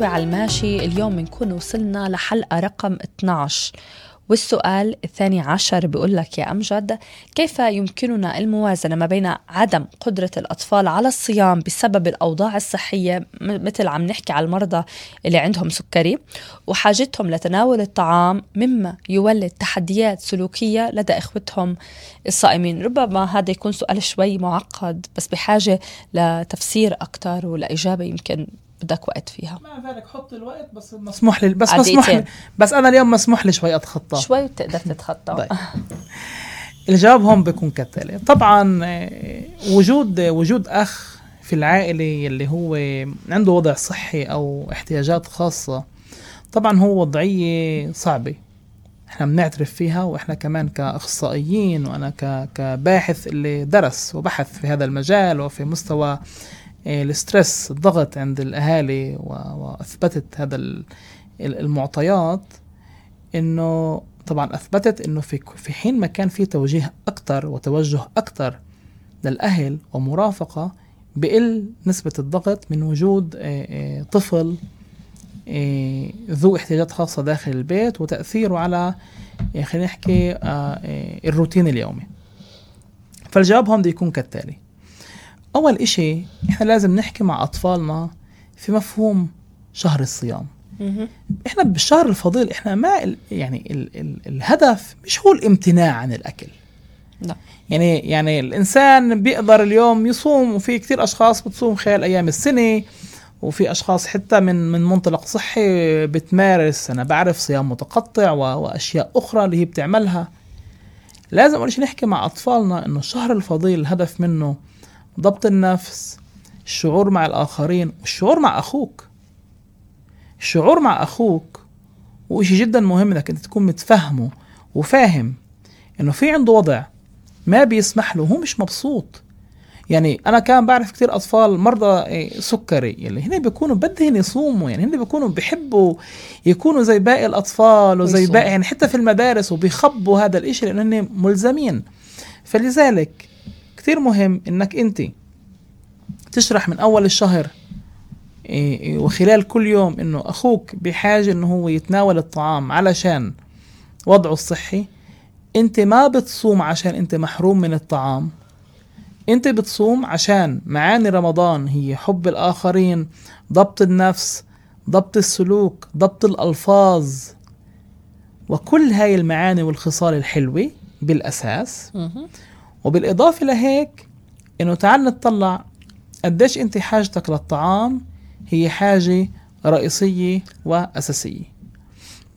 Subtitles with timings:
[0.00, 0.84] خطوة على الماشي.
[0.84, 3.72] اليوم بنكون وصلنا لحلقة رقم 12
[4.28, 6.98] والسؤال الثاني عشر بيقول لك يا أمجد
[7.34, 14.02] كيف يمكننا الموازنة ما بين عدم قدرة الأطفال على الصيام بسبب الأوضاع الصحية؟ مثل عم
[14.02, 14.84] نحكي على المرضى
[15.26, 16.18] اللي عندهم سكري.
[16.66, 21.76] وحاجتهم لتناول الطعام مما يولد تحديات سلوكية لدى إخوتهم
[22.26, 22.82] الصائمين.
[22.82, 25.80] ربما هذا يكون سؤال شوي معقد بس بحاجة
[26.14, 28.46] لتفسير أكثر ولإجابة يمكن
[28.82, 29.58] بدك وقت فيها.
[29.62, 32.24] مع ذلك حط الوقت بس مسموح لي بس مسموح لي
[32.58, 34.20] بس أنا اليوم مسموح لي شوي أتخطى.
[34.20, 35.34] شوي بتقدر تتخطى.
[35.34, 35.48] طيب.
[36.88, 38.18] الجواب هون بيكون كالتالي.
[38.18, 42.74] طبعا آه، وجود وجود أخ في العائلة اللي هو
[43.28, 45.84] عنده وضع صحي أو احتياجات خاصة
[46.52, 48.34] طبعا هو وضعية صعبة.
[49.08, 52.12] إحنا بنعترف فيها وإحنا كمان كأخصائيين وأنا
[52.54, 56.18] كباحث اللي درس وبحث في هذا المجال وفي مستوى
[56.86, 60.82] الستريس الضغط عند الأهالي وأثبتت هذا
[61.40, 62.42] المعطيات
[63.34, 68.58] إنه طبعا أثبتت إنه في في حين ما كان في توجيه أكثر وتوجه أكثر
[69.24, 70.72] للأهل ومرافقة
[71.16, 74.56] بقل نسبة الضغط من وجود إيه، إيه، طفل
[76.30, 78.94] ذو احتياجات خاصة داخل البيت وتأثيره على
[79.62, 80.80] خلينا نحكي آه،
[81.24, 82.02] الروتين اليومي.
[83.30, 84.56] فالجواب هون بده يكون كالتالي.
[85.56, 86.18] أول إشي
[86.50, 88.10] إحنا لازم نحكي مع أطفالنا
[88.56, 89.28] في مفهوم
[89.72, 90.46] شهر الصيام.
[91.46, 96.46] إحنا بالشهر الفضيل إحنا ما يعني ال ال الهدف مش هو الامتناع عن الأكل.
[97.22, 97.36] لا.
[97.70, 102.82] يعني يعني الإنسان بيقدر اليوم يصوم وفي كثير أشخاص بتصوم خلال أيام السنة
[103.42, 106.90] وفي أشخاص حتى من من منطلق صحي بتمارس.
[106.90, 110.28] أنا بعرف صيام متقطع وأشياء أخرى اللي هي بتعملها.
[111.30, 114.56] لازم أول شيء نحكي مع أطفالنا إنه الشهر الفضيل الهدف منه
[115.20, 116.18] ضبط النفس
[116.66, 119.06] الشعور مع الآخرين والشعور مع أخوك.
[120.38, 121.60] الشعور مع أخوك
[122.30, 124.30] وإشي جدا مهم إنك أنت تكون متفهمه
[124.74, 125.34] وفاهم
[126.00, 126.82] إنه في عنده وضع
[127.46, 129.22] ما بيسمح له هو مش مبسوط.
[129.90, 134.84] يعني أنا كان بعرف كثير أطفال مرضى إيه، سكري اللي هن بيكونوا بدهم يصوموا يعني
[134.84, 135.94] هن بيكونوا بيحبوا
[136.46, 141.08] يكونوا زي باقي الأطفال وزي باقي يعني حتى في المدارس وبيخبوا هذا الإشي لأنه هن
[141.14, 141.82] ملزمين.
[142.44, 143.29] فلذلك
[143.80, 145.02] كثير مهم إنك أنت
[146.32, 147.46] تشرح من أول الشهر
[148.46, 153.32] إيه، إيه، وخلال كل يوم إنه أخوك بحاجة إنه هو يتناول الطعام علشان
[154.06, 154.84] وضعه الصحي
[155.56, 158.30] أنت ما بتصوم عشان أنت محروم من الطعام.
[159.28, 163.08] أنت بتصوم عشان معاني رمضان هي حب الآخرين
[163.52, 164.44] ضبط النفس
[164.90, 167.14] ضبط السلوك ضبط الألفاظ.
[168.48, 170.70] وكل هاي المعاني والخصال الحلوة
[171.02, 171.92] بالأساس
[172.84, 174.08] وبالإضافة لهيك
[174.60, 175.64] إنه تعال نطلع
[176.24, 178.00] قديش أنت حاجتك للطعام
[178.48, 179.28] هي حاجة
[179.66, 181.44] رئيسية وأساسية.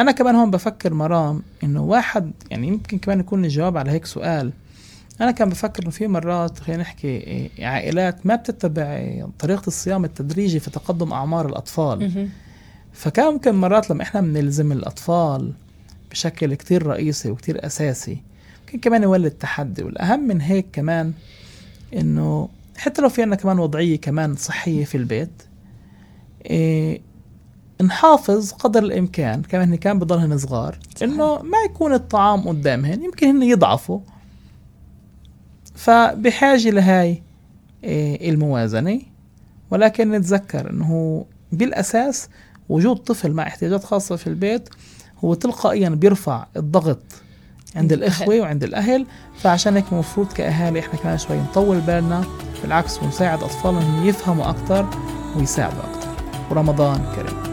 [0.00, 4.52] أنا كمان هون بفكر مرام إنه واحد يعني يمكن كمان يكون الجواب على هيك سؤال.
[5.20, 10.70] أنا كان بفكر إنه في مرات خلينا نحكي عائلات ما بتتبع طريقة الصيام التدريجي في
[10.70, 12.28] تقدم أعمار الأطفال.
[12.92, 15.52] فكان ممكن مرات لما إحنا بنلزم الأطفال
[16.10, 18.22] بشكل كتير رئيسي وكتير أساسي
[18.66, 21.12] ممكن كمان يولد تحدي والأهم من هيك كمان
[21.94, 25.42] إنه حتى لو في عنا كمان وضعية كمان صحية في البيت
[26.46, 27.00] إيه
[27.82, 33.42] نحافظ قدر الإمكان كمان هن كان بضلهن صغار إنه ما يكون الطعام قدامهن يمكن هن
[33.42, 34.00] يضعفوا.
[35.74, 37.22] فبحاجة لهاي
[37.84, 39.00] إيه الموازنة
[39.70, 42.28] ولكن نتذكر إنه بالأساس
[42.68, 44.68] وجود طفل مع احتياجات خاصة في البيت
[45.24, 47.02] هو تلقائيا بيرفع الضغط
[47.76, 49.06] عند الإخوة وعند الأهل.
[49.38, 52.24] فعشان هيك المفروض كأهالي إحنا كمان شوي نطول بالنا
[52.62, 54.86] بالعكس ونساعد اطفالنا يفهموا أكثر
[55.36, 56.08] ويساعدوا أكثر
[56.50, 57.45] ورمضان كريم.